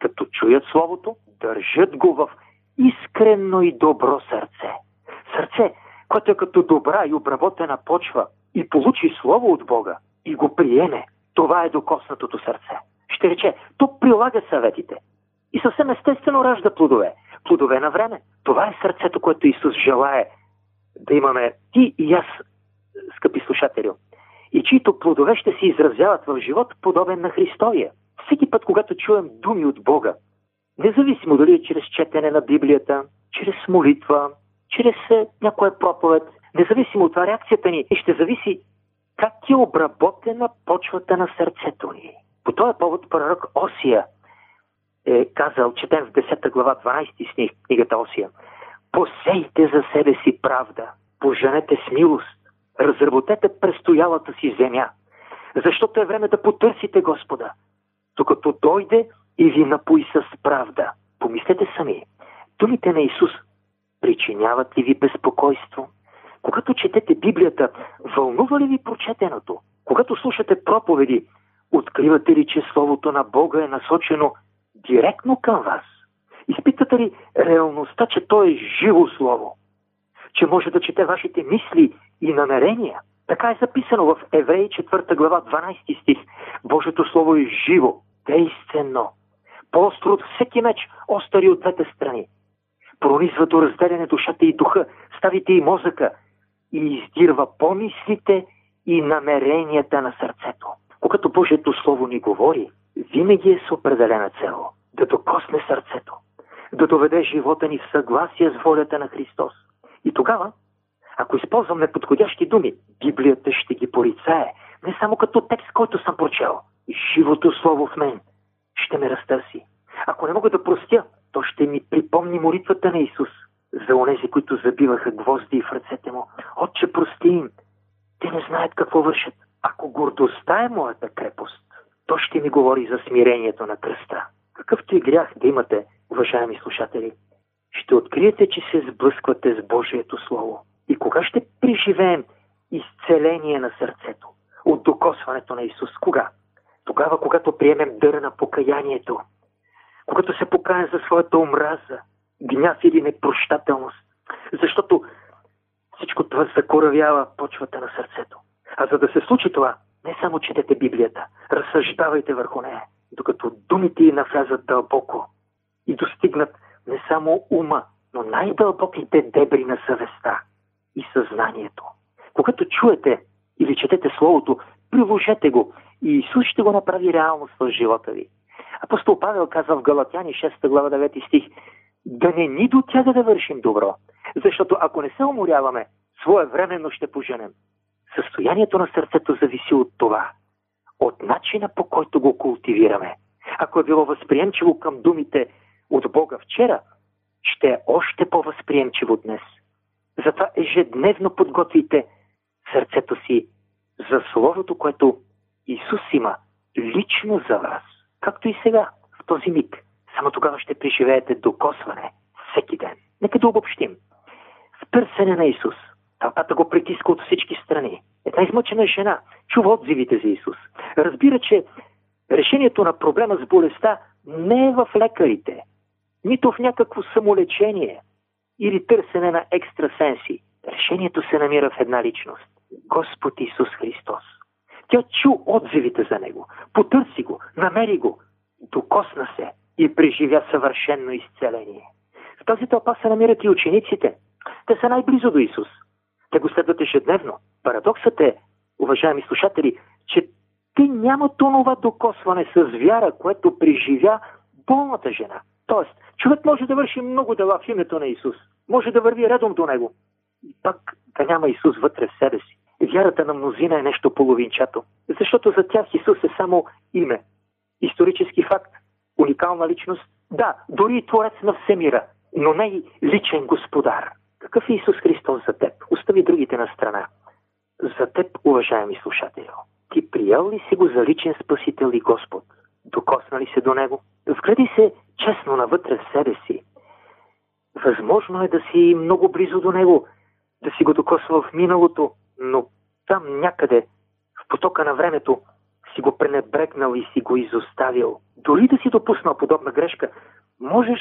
като 0.00 0.24
чуят 0.24 0.64
Словото, 0.72 1.16
държат 1.40 1.96
го 1.96 2.14
в 2.14 2.28
искрено 2.78 3.62
и 3.62 3.78
добро 3.78 4.20
сърце. 4.20 4.72
Сърце, 5.36 5.74
което 6.08 6.30
е 6.30 6.34
като 6.34 6.62
добра 6.62 7.04
и 7.06 7.14
обработена 7.14 7.78
почва 7.84 8.26
и 8.54 8.68
получи 8.68 9.14
Слово 9.20 9.52
от 9.52 9.66
Бога 9.66 9.98
и 10.24 10.34
го 10.34 10.56
приеме, 10.56 11.06
това 11.34 11.64
е 11.64 11.70
докоснатото 11.70 12.38
сърце. 12.38 12.78
Ще 13.08 13.30
рече, 13.30 13.54
то 13.78 14.00
прилага 14.00 14.42
съветите. 14.50 14.94
И 15.52 15.60
съвсем 15.60 15.90
естествено 15.90 16.44
ражда 16.44 16.74
плодове. 16.74 17.12
Плодове 17.44 17.80
на 17.80 17.90
време. 17.90 18.20
Това 18.44 18.66
е 18.66 18.78
сърцето, 18.82 19.20
което 19.20 19.46
Исус 19.46 19.74
желае 19.84 20.26
да 21.00 21.14
имаме 21.14 21.52
ти 21.72 21.94
и 21.98 22.14
аз, 22.14 22.24
скъпи 23.16 23.40
слушатели. 23.46 23.90
И 24.52 24.62
чието 24.62 24.98
плодове 24.98 25.36
ще 25.36 25.52
се 25.52 25.66
изразяват 25.66 26.24
в 26.26 26.40
живот, 26.40 26.74
подобен 26.82 27.20
на 27.20 27.30
Христовия. 27.30 27.90
Всеки 28.26 28.50
път, 28.50 28.64
когато 28.64 28.96
чуем 28.96 29.30
думи 29.32 29.64
от 29.64 29.84
Бога, 29.84 30.14
независимо 30.78 31.36
дали 31.36 31.54
е 31.54 31.62
чрез 31.62 31.84
четене 31.84 32.30
на 32.30 32.40
Библията, 32.40 33.02
чрез 33.32 33.54
молитва, 33.68 34.30
чрез 34.70 34.96
е, 35.10 35.26
някоя 35.42 35.78
проповед, 35.78 36.22
независимо 36.54 37.04
от 37.04 37.12
това 37.12 37.26
реакцията 37.26 37.70
ни, 37.70 37.84
и 37.90 37.96
ще 37.96 38.14
зависи 38.14 38.60
как 39.16 39.32
е 39.50 39.54
обработена 39.54 40.48
почвата 40.66 41.16
на 41.16 41.28
сърцето 41.36 41.92
ни. 41.92 42.12
По 42.44 42.52
този 42.52 42.78
повод 42.78 43.10
пророк 43.10 43.46
Осия 43.54 44.04
е 45.06 45.24
казал, 45.34 45.74
четем 45.74 46.04
в 46.04 46.12
10 46.12 46.50
глава 46.50 46.76
12 46.84 47.32
стих, 47.32 47.50
книгата 47.66 47.98
Осия. 47.98 48.28
Посейте 48.92 49.70
за 49.74 49.84
себе 49.92 50.14
си 50.24 50.38
правда, 50.42 50.90
поженете 51.20 51.78
с 51.88 51.92
милост, 51.92 52.38
разработете 52.80 53.60
престоялата 53.60 54.32
си 54.40 54.56
земя, 54.58 54.88
защото 55.64 56.00
е 56.00 56.04
време 56.04 56.28
да 56.28 56.42
потърсите 56.42 57.00
Господа, 57.00 57.52
докато 58.16 58.58
дойде 58.62 59.08
и 59.38 59.50
ви 59.50 59.64
напои 59.64 60.06
с 60.12 60.42
правда. 60.42 60.92
Помислете 61.18 61.68
сами, 61.76 62.02
думите 62.58 62.92
на 62.92 63.00
Исус 63.00 63.30
причиняват 64.00 64.78
ли 64.78 64.82
ви 64.82 64.94
безпокойство? 64.94 65.88
Когато 66.42 66.74
четете 66.74 67.14
Библията, 67.14 67.68
вълнува 68.16 68.60
ли 68.60 68.66
ви 68.66 68.78
прочетеното? 68.84 69.58
Когато 69.84 70.16
слушате 70.16 70.64
проповеди, 70.64 71.26
откривате 71.72 72.32
ли, 72.32 72.46
че 72.46 72.62
Словото 72.72 73.12
на 73.12 73.24
Бога 73.24 73.64
е 73.64 73.68
насочено 73.68 74.32
директно 74.86 75.40
към 75.40 75.62
вас? 75.62 75.82
Изпитате 76.48 76.98
ли 76.98 77.12
реалността, 77.38 78.06
че 78.06 78.26
То 78.26 78.42
е 78.42 78.58
живо 78.80 79.08
Слово? 79.08 79.56
Че 80.34 80.46
може 80.46 80.70
да 80.70 80.80
чете 80.80 81.04
вашите 81.04 81.42
мисли 81.42 81.94
и 82.20 82.32
намерения? 82.32 83.00
Така 83.26 83.50
е 83.50 83.58
записано 83.60 84.04
в 84.04 84.16
Евреи 84.32 84.68
4 84.68 85.14
глава 85.14 85.40
12 85.40 86.02
стих. 86.02 86.18
Божието 86.64 87.04
Слово 87.12 87.36
е 87.36 87.46
живо, 87.66 87.94
действено. 88.26 89.10
По-остро 89.70 90.12
от 90.12 90.22
всеки 90.34 90.62
меч, 90.62 90.76
остари 91.08 91.48
от 91.48 91.60
двете 91.60 91.84
страни. 91.94 92.26
Пронизва 93.00 93.46
до 93.46 93.62
разделяне 93.62 94.06
душата 94.06 94.46
и 94.46 94.56
духа, 94.56 94.86
ставите 95.18 95.52
и 95.52 95.60
мозъка, 95.60 96.10
и 96.72 96.78
издирва 96.78 97.58
помислите 97.58 98.46
и 98.86 99.02
намеренията 99.02 100.02
на 100.02 100.14
сърцето. 100.20 100.66
Когато 101.00 101.28
Божието 101.28 101.72
Слово 101.72 102.06
ни 102.06 102.20
говори, 102.20 102.68
винаги 102.96 103.50
е 103.50 103.62
с 103.68 103.72
определена 103.72 104.30
цел 104.40 104.68
да 104.94 105.06
докосне 105.06 105.64
сърцето, 105.68 106.14
да 106.72 106.86
доведе 106.86 107.22
живота 107.22 107.68
ни 107.68 107.78
в 107.78 107.90
съгласие 107.92 108.50
с 108.50 108.62
волята 108.62 108.98
на 108.98 109.08
Христос. 109.08 109.52
И 110.04 110.14
тогава, 110.14 110.52
ако 111.16 111.36
използваме 111.36 111.92
подходящи 111.92 112.46
думи, 112.46 112.74
Библията 113.04 113.52
ще 113.52 113.74
ги 113.74 113.90
порицае, 113.90 114.52
не 114.86 114.96
само 115.00 115.16
като 115.16 115.40
текст, 115.40 115.72
който 115.72 116.02
съм 116.02 116.16
прочел. 116.16 116.60
Живото 117.14 117.52
Слово 117.52 117.86
в 117.86 117.96
мен 117.96 118.20
ще 118.74 118.98
ме 118.98 119.10
разтърси. 119.10 119.64
Ако 120.06 120.26
не 120.26 120.32
мога 120.32 120.50
да 120.50 120.64
простя, 120.64 121.04
то 121.32 121.42
ще 121.42 121.66
ми 121.66 121.80
припомни 121.90 122.38
молитвата 122.38 122.90
на 122.90 122.98
Исус– 122.98 123.28
за 123.72 123.94
онези, 123.94 124.30
които 124.30 124.56
забиваха 124.56 125.10
гвозди 125.10 125.62
в 125.62 125.72
ръцете 125.72 126.12
му. 126.12 126.26
Отче, 126.56 126.92
прости 126.92 127.28
им. 127.28 127.50
Те 128.20 128.30
не 128.30 128.44
знаят 128.48 128.74
какво 128.74 129.02
вършат. 129.02 129.34
Ако 129.62 129.92
гордостта 129.92 130.64
е 130.64 130.68
моята 130.68 131.08
крепост, 131.08 131.62
то 132.12 132.18
ще 132.18 132.40
ми 132.40 132.50
говори 132.50 132.88
за 132.90 132.98
смирението 133.08 133.66
на 133.66 133.76
кръста. 133.76 134.26
Какъвто 134.54 134.96
и 134.96 135.00
грях 135.00 135.32
да 135.36 135.48
имате, 135.48 135.84
уважаеми 136.10 136.58
слушатели, 136.62 137.12
ще 137.70 137.94
откриете, 137.94 138.48
че 138.48 138.60
се 138.70 138.90
сблъсквате 138.90 139.54
с 139.54 139.66
Божието 139.66 140.16
Слово. 140.26 140.60
И 140.88 140.96
кога 140.96 141.24
ще 141.24 141.46
преживеем 141.60 142.24
изцеление 142.70 143.58
на 143.58 143.70
сърцето 143.78 144.28
от 144.64 144.82
докосването 144.82 145.54
на 145.54 145.62
Исус? 145.62 145.90
Кога? 146.00 146.28
Тогава, 146.84 147.20
когато 147.20 147.58
приемем 147.58 147.98
дъра 147.98 148.20
на 148.20 148.30
покаянието, 148.30 149.20
когато 150.06 150.38
се 150.38 150.44
покаем 150.44 150.88
за 150.92 150.98
своята 150.98 151.38
омраза, 151.38 151.98
гняв 152.42 152.76
или 152.84 153.02
непрощателност. 153.02 154.04
Защото 154.62 155.04
всичко 155.96 156.28
това 156.28 156.48
закоравява 156.56 157.26
почвата 157.36 157.80
на 157.80 157.90
сърцето. 157.96 158.38
А 158.76 158.86
за 158.86 158.98
да 158.98 159.08
се 159.12 159.20
случи 159.26 159.52
това, 159.52 159.76
не 160.04 160.16
само 160.20 160.40
четете 160.40 160.74
Библията, 160.74 161.26
разсъждавайте 161.52 162.34
върху 162.34 162.60
нея, 162.62 162.84
докато 163.12 163.52
думите 163.68 164.04
й 164.04 164.12
навлязат 164.12 164.66
дълбоко 164.66 165.26
и 165.86 165.96
достигнат 165.96 166.56
не 166.86 167.02
само 167.08 167.44
ума, 167.50 167.84
но 168.14 168.22
най-дълбоките 168.22 169.22
дебри 169.22 169.64
на 169.64 169.78
съвестта 169.86 170.40
и 170.96 171.04
съзнанието. 171.12 171.84
Когато 172.34 172.64
чуете 172.64 173.20
или 173.60 173.76
четете 173.76 174.10
Словото, 174.18 174.58
приложете 174.90 175.50
го 175.50 175.74
и 176.02 176.18
Исус 176.18 176.46
ще 176.46 176.62
го 176.62 176.72
направи 176.72 177.12
реалност 177.12 177.54
в 177.60 177.70
живота 177.70 178.12
ви. 178.12 178.26
Апостол 178.82 179.18
Павел 179.18 179.46
казва 179.46 179.76
в 179.76 179.82
Галатяни 179.82 180.34
6 180.34 180.68
глава 180.68 180.90
9 180.90 181.26
стих 181.26 181.44
да 182.06 182.28
не 182.28 182.48
ни 182.48 182.68
дотяга 182.68 183.12
да 183.12 183.22
вършим 183.22 183.60
добро, 183.60 183.94
защото 184.44 184.76
ако 184.80 185.02
не 185.02 185.10
се 185.16 185.24
уморяваме, 185.24 185.86
своевременно 186.22 186.90
ще 186.90 187.06
поженем. 187.06 187.50
Състоянието 188.14 188.78
на 188.78 188.88
сърцето 188.94 189.38
зависи 189.40 189.74
от 189.74 189.88
това, 189.98 190.30
от 191.00 191.22
начина 191.22 191.68
по 191.76 191.88
който 191.88 192.20
го 192.20 192.38
култивираме. 192.38 193.14
Ако 193.58 193.80
е 193.80 193.84
било 193.84 194.04
възприемчиво 194.04 194.80
към 194.80 195.02
думите 195.02 195.46
от 195.90 196.12
Бога 196.12 196.38
вчера, 196.38 196.80
ще 197.42 197.68
е 197.68 197.78
още 197.86 198.30
по-възприемчиво 198.30 199.16
днес. 199.16 199.40
Затова 200.24 200.50
ежедневно 200.56 201.36
подготвите 201.36 202.06
сърцето 202.72 203.16
си 203.26 203.46
за 204.10 204.22
Словото, 204.32 204.78
което 204.78 205.18
Исус 205.66 206.00
има 206.12 206.36
лично 206.78 207.40
за 207.48 207.58
вас. 207.58 207.82
Както 208.20 208.48
и 208.48 208.56
сега, 208.62 208.90
в 209.20 209.26
този 209.26 209.50
миг. 209.50 209.84
Само 210.16 210.30
тогава 210.30 210.58
ще 210.58 210.74
преживеете 210.74 211.34
докосване 211.34 212.12
всеки 212.50 212.76
ден. 212.76 212.96
Нека 213.20 213.38
да 213.38 213.48
обобщим. 213.48 213.96
В 214.82 214.90
търсене 214.90 215.36
на 215.36 215.44
Исус. 215.44 215.74
Тълпата 216.22 216.54
го 216.54 216.68
притиска 216.68 217.12
от 217.12 217.22
всички 217.22 217.60
страни. 217.64 218.02
Една 218.26 218.42
измъчена 218.42 218.86
жена 218.86 219.20
чува 219.48 219.74
отзивите 219.74 220.18
за 220.18 220.28
Исус. 220.28 220.56
Разбира, 220.98 221.38
че 221.38 221.64
решението 222.30 222.84
на 222.84 222.98
проблема 222.98 223.36
с 223.36 223.46
болестта 223.46 223.98
не 224.26 224.68
е 224.68 224.72
в 224.72 224.88
лекарите, 224.96 225.62
нито 226.24 226.52
в 226.52 226.58
някакво 226.58 227.02
самолечение 227.02 228.00
или 228.60 228.86
търсене 228.86 229.30
на 229.30 229.44
екстрасенси. 229.50 230.38
Решението 230.68 231.22
се 231.30 231.38
намира 231.38 231.70
в 231.70 231.80
една 231.80 232.04
личност– 232.04 232.46
Господ 232.88 233.40
Исус 233.40 233.68
Христос. 233.68 234.24
Тя 234.88 235.02
чу 235.22 235.30
отзивите 235.46 236.06
за 236.10 236.18
Него, 236.18 236.46
потърси 236.72 237.22
го, 237.22 237.40
намери 237.56 237.98
го, 237.98 238.18
докосна 238.72 239.28
се 239.36 239.50
и 239.78 239.94
преживя 239.94 240.42
съвършенно 240.50 241.12
изцеление. 241.12 241.84
В 242.42 242.44
тази 242.44 242.66
тълпа 242.66 242.94
се 243.02 243.08
намират 243.08 243.44
и 243.44 243.48
учениците. 243.48 244.14
Те 244.66 244.76
са 244.80 244.88
най-близо 244.88 245.30
до 245.30 245.38
Исус. 245.38 245.68
Те 246.32 246.38
го 246.38 246.48
следват 246.48 246.80
ежедневно. 246.80 247.38
Парадоксът 247.62 248.20
е, 248.20 248.36
уважаеми 248.78 249.22
слушатели, 249.28 249.78
че 250.06 250.28
те 250.74 250.82
нямат 250.82 251.42
онова 251.42 251.74
докосване 251.74 252.46
с 252.54 252.62
вяра, 252.62 253.12
което 253.12 253.58
преживя 253.58 254.20
болната 254.66 255.12
жена. 255.12 255.40
Тоест, 255.66 255.90
човек 256.18 256.44
може 256.44 256.66
да 256.66 256.74
върши 256.74 257.00
много 257.00 257.34
дела 257.34 257.58
в 257.64 257.68
името 257.68 257.98
на 257.98 258.06
Исус. 258.06 258.36
Може 258.68 258.90
да 258.90 259.00
върви 259.00 259.28
редом 259.28 259.54
до 259.54 259.66
Него. 259.66 259.92
И 260.44 260.56
пак 260.62 260.96
да 261.18 261.24
няма 261.24 261.48
Исус 261.48 261.78
вътре 261.78 262.06
в 262.06 262.18
себе 262.18 262.38
си. 262.38 262.58
Вярата 262.92 263.24
на 263.24 263.34
мнозина 263.34 263.78
е 263.78 263.82
нещо 263.82 264.14
половинчато, 264.14 264.82
защото 265.20 265.52
за 265.56 265.68
тях 265.68 265.94
Исус 265.94 266.24
е 266.24 266.34
само 266.36 266.64
име, 266.94 267.22
исторически 267.80 268.42
факт, 268.42 268.72
уникална 269.18 269.68
личност, 269.68 270.02
да, 270.30 270.54
дори 270.68 270.96
и 270.96 271.06
творец 271.06 271.32
на 271.42 271.54
всемира, 271.54 272.04
но 272.36 272.54
не 272.54 272.66
и 272.66 272.84
личен 273.02 273.46
господар. 273.46 274.10
Какъв 274.42 274.68
е 274.68 274.72
Исус 274.72 274.96
Христос 274.96 275.42
за 275.46 275.52
теб? 275.52 275.72
Остави 275.90 276.22
другите 276.22 276.56
на 276.56 276.70
страна. 276.74 277.06
За 277.98 278.06
теб, 278.12 278.26
уважаеми 278.44 278.98
слушатели, 279.02 279.48
ти 279.92 280.10
приял 280.10 280.50
ли 280.50 280.64
си 280.68 280.76
го 280.76 280.86
за 280.88 281.04
личен 281.04 281.34
спасител 281.44 281.90
и 281.92 282.00
Господ? 282.00 282.44
Докосна 282.84 283.40
ли 283.40 283.50
се 283.54 283.60
до 283.60 283.74
Него? 283.74 284.02
Вгледай 284.28 284.68
се 284.74 284.94
честно 285.18 285.56
навътре 285.56 285.98
в 285.98 286.12
себе 286.12 286.34
си. 286.46 286.62
Възможно 287.84 288.42
е 288.42 288.48
да 288.48 288.60
си 288.72 288.94
много 288.94 289.28
близо 289.32 289.60
до 289.60 289.72
Него, 289.72 290.06
да 290.64 290.70
си 290.70 290.84
го 290.84 290.94
докосва 290.94 291.42
в 291.42 291.52
миналото, 291.52 292.10
но 292.38 292.66
там 293.06 293.40
някъде, 293.40 293.86
в 294.44 294.48
потока 294.48 294.84
на 294.84 294.94
времето, 294.94 295.40
си 295.94 296.00
го 296.00 296.18
пренебрегнал 296.18 296.94
и 296.94 297.06
си 297.12 297.20
го 297.20 297.36
изоставил. 297.36 298.20
Дори 298.36 298.68
да 298.68 298.76
си 298.76 298.90
допуснал 298.90 299.36
подобна 299.36 299.70
грешка, 299.70 300.10
можеш 300.60 301.00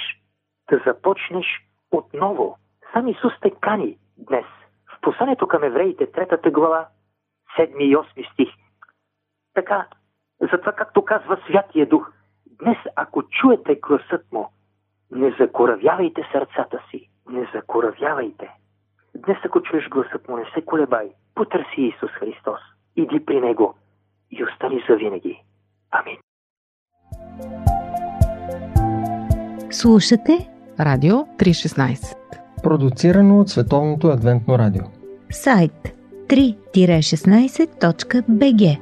да 0.69 0.81
започнеш 0.85 1.45
отново. 1.91 2.57
Сам 2.93 3.07
Исус 3.07 3.33
те 3.41 3.51
кани 3.51 3.97
днес. 4.17 4.45
В 4.97 5.01
посланието 5.01 5.47
към 5.47 5.63
евреите, 5.63 6.11
третата 6.11 6.51
глава, 6.51 6.87
7 7.59 7.77
и 7.77 7.95
8 7.95 8.33
стих. 8.33 8.49
Така, 9.53 9.87
затова 10.51 10.71
както 10.71 11.05
казва 11.05 11.37
Святия 11.47 11.85
Дух, 11.85 12.11
днес 12.45 12.77
ако 12.95 13.23
чуете 13.23 13.75
гласът 13.75 14.31
му, 14.31 14.49
не 15.11 15.35
закоравявайте 15.39 16.29
сърцата 16.31 16.83
си, 16.91 17.09
не 17.29 17.49
закоравявайте. 17.53 18.51
Днес 19.15 19.37
ако 19.45 19.61
чуеш 19.61 19.89
гласът 19.89 20.27
му, 20.27 20.37
не 20.37 20.45
се 20.53 20.65
колебай, 20.65 21.11
потърси 21.35 21.81
Исус 21.81 22.11
Христос, 22.11 22.59
иди 22.95 23.25
при 23.25 23.41
Него 23.41 23.75
и 24.31 24.43
остани 24.43 24.83
за 24.89 24.95
винаги. 24.95 25.43
Амин. 25.91 26.17
Слушате 29.71 30.49
Радио 30.79 31.15
316 31.15 32.40
Продуцирано 32.63 33.39
от 33.39 33.49
Световното 33.49 34.07
адвентно 34.07 34.59
радио 34.59 34.83
Сайт 35.31 35.93
3-16.bg 36.27 38.79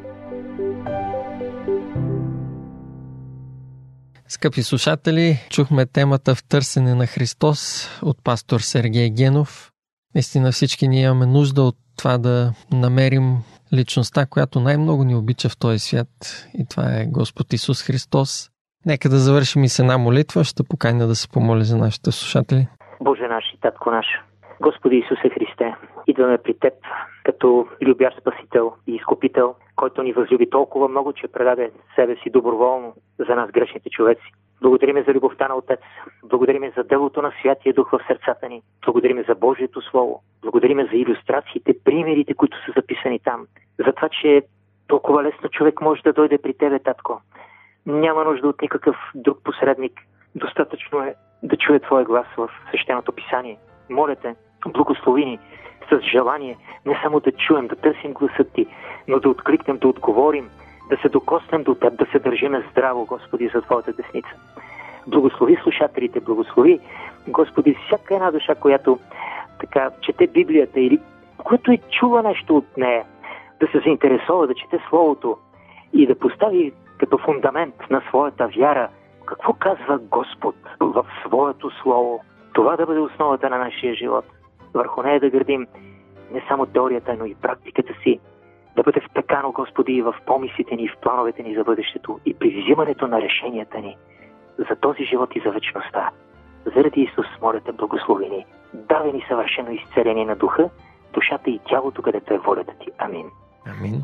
Скъпи 4.28 4.64
слушатели, 4.64 5.40
чухме 5.50 5.86
темата 5.86 6.36
в 6.36 6.44
търсене 6.44 6.96
на 6.96 7.08
Христос 7.08 7.88
от 8.02 8.24
пастор 8.24 8.60
Сергей 8.60 9.10
Генов. 9.10 9.72
Наистина 10.16 10.52
всички 10.52 10.88
ние 10.88 11.04
имаме 11.04 11.26
нужда 11.26 11.62
от 11.62 11.78
това 11.98 12.18
да 12.18 12.54
намерим 12.72 13.38
личността, 13.74 14.26
която 14.26 14.60
най-много 14.60 15.04
ни 15.04 15.16
обича 15.16 15.50
в 15.50 15.58
този 15.58 15.80
свят 15.80 16.08
и 16.54 16.66
това 16.70 16.96
е 16.96 17.06
Господ 17.06 17.54
Исус 17.54 17.82
Христос. 17.82 18.50
Нека 18.86 19.10
да 19.10 19.20
завършим 19.20 19.64
и 19.64 19.70
с 19.70 19.80
една 19.80 19.98
молитва. 19.98 20.44
Ще 20.44 20.64
поканя 20.64 21.08
да 21.08 21.16
се 21.16 21.28
помоля 21.28 21.64
за 21.64 21.78
нашите 21.78 22.12
слушатели. 22.12 22.68
Боже 23.02 23.28
наш 23.28 23.54
и 23.54 23.60
Татко 23.60 23.92
наш, 23.92 24.06
Господи 24.62 24.98
Исусе 24.98 25.30
Христе, 25.30 25.76
идваме 26.08 26.38
при 26.38 26.54
Теб 26.54 26.74
като 27.24 27.68
любящ 27.82 28.18
Спасител 28.22 28.74
и 28.88 28.96
Изкупител, 28.96 29.56
който 29.76 30.04
ни 30.04 30.14
възлюби 30.14 30.50
толкова 30.50 30.88
много, 30.88 31.14
че 31.14 31.28
предаде 31.28 31.72
себе 31.96 32.16
си 32.16 32.30
доброволно 32.30 32.94
за 33.20 33.36
нас 33.36 33.52
грешните 33.52 33.90
човеци. 33.90 34.32
Благодариме 34.62 35.04
за 35.04 35.14
любовта 35.14 35.48
на 35.48 35.56
Отец. 35.56 35.80
Благодариме 36.24 36.74
за 36.78 36.84
делото 36.84 37.22
на 37.22 37.32
Святия 37.42 37.74
Дух 37.74 37.92
в 37.92 38.00
сърцата 38.08 38.50
ни. 38.50 38.62
Благодариме 38.86 39.24
за 39.24 39.36
Божието 39.36 39.82
Слово. 39.82 40.22
Благодариме 40.42 40.86
за 40.86 40.96
иллюстрациите, 40.98 41.76
примерите, 41.84 42.34
които 42.34 42.58
са 42.66 42.72
записани 42.76 43.20
там. 43.20 43.48
За 43.86 43.94
това, 43.94 44.10
че 44.10 44.42
толкова 44.88 45.24
лесно 45.24 45.50
човек 45.50 45.82
може 45.82 46.02
да 46.02 46.14
дойде 46.14 46.38
при 46.38 46.54
Тебе, 46.54 46.80
Татко. 46.80 47.22
Няма 47.86 48.24
нужда 48.24 48.48
от 48.48 48.62
никакъв 48.62 48.96
друг 49.16 49.44
посредник. 49.44 49.94
Достатъчно 50.36 51.00
е 51.00 51.16
да 51.44 51.58
чуе 51.58 51.80
Твоя 51.80 52.06
глас 52.06 52.28
в 52.38 52.50
свещеното 52.68 53.12
писание. 53.12 53.58
Моля 53.90 54.16
те, 54.16 54.36
благослови 54.68 55.26
ни 55.26 55.40
с 55.90 56.02
желание 56.02 56.58
не 56.86 57.00
само 57.04 57.20
да 57.20 57.32
чуем, 57.32 57.68
да 57.68 57.76
търсим 57.76 58.14
гласът 58.14 58.54
Ти, 58.54 58.68
но 59.08 59.20
да 59.20 59.30
откликнем, 59.30 59.78
да 59.78 59.88
отговорим, 59.88 60.50
да 60.90 60.98
се 60.98 61.10
докоснем 61.10 61.64
до 61.64 61.76
Теб, 61.76 61.98
да 61.98 62.06
се 62.12 62.20
държиме 62.20 62.64
здраво, 62.72 63.06
Господи, 63.06 63.52
за 63.54 63.62
Твоята 63.62 63.94
десница. 63.94 64.30
Благослови 65.08 65.58
слушателите, 65.64 66.20
благослови, 66.20 66.80
Господи, 67.28 67.76
всяка 67.86 68.16
една 68.16 68.32
душа, 68.32 68.56
която 68.56 69.00
така 69.60 69.90
чете 70.02 70.28
Библията 70.28 70.80
или 70.80 71.00
която 71.44 71.72
е 71.72 71.78
чула 72.00 72.24
нещо 72.24 72.58
от 72.58 72.78
нея, 72.78 73.06
да 73.60 73.68
се 73.68 73.80
заинтересува, 73.80 74.48
да 74.48 74.56
чете 74.56 74.80
Словото 74.90 75.38
и 75.94 76.08
да 76.08 76.20
постави 76.20 76.72
като 76.98 77.18
фундамент 77.18 77.76
на 77.90 78.02
своята 78.10 78.48
вяра 78.48 78.90
какво 79.30 79.54
казва 79.54 79.98
Господ 79.98 80.56
в 80.80 81.06
своето 81.26 81.72
Слово. 81.82 82.22
Това 82.54 82.78
да 82.78 82.86
бъде 82.86 83.00
основата 83.00 83.50
на 83.50 83.58
нашия 83.58 83.96
живот. 83.96 84.26
Върху 84.74 85.02
нея 85.04 85.20
да 85.20 85.30
градим 85.30 85.68
не 86.32 86.46
само 86.48 86.66
теорията, 86.66 87.16
но 87.20 87.26
и 87.26 87.36
практиката 87.36 87.94
си, 88.04 88.20
да 88.76 88.84
бъде 88.84 89.02
втъкано, 89.02 89.52
Господи, 89.52 89.94
и 89.94 90.02
в 90.02 90.16
помислите 90.26 90.76
ни, 90.76 90.88
в 90.88 90.98
плановете 91.02 91.44
ни 91.44 91.56
за 91.56 91.64
бъдещето 91.64 92.20
и 92.26 92.34
при 92.34 92.62
взимането 92.62 93.08
на 93.08 93.22
решенията 93.22 93.80
ни 93.80 93.98
за 94.58 94.76
този 94.76 95.04
живот 95.04 95.36
и 95.36 95.42
за 95.46 95.52
вечността. 95.52 96.10
Заради 96.76 97.02
Исус, 97.02 97.28
моля 97.42 97.60
те, 97.66 97.72
благослови 97.72 98.30
ни. 98.30 98.46
Давай 98.74 99.12
ни 99.12 99.26
съвършено 99.28 99.72
изцеление 99.72 100.26
на 100.26 100.36
духа, 100.36 100.70
душата 101.14 101.50
и 101.50 101.60
тялото, 101.70 102.02
където 102.02 102.34
е 102.34 102.38
волята 102.38 102.74
ти. 102.80 102.88
Амин. 102.98 103.26
Амин. 103.66 104.04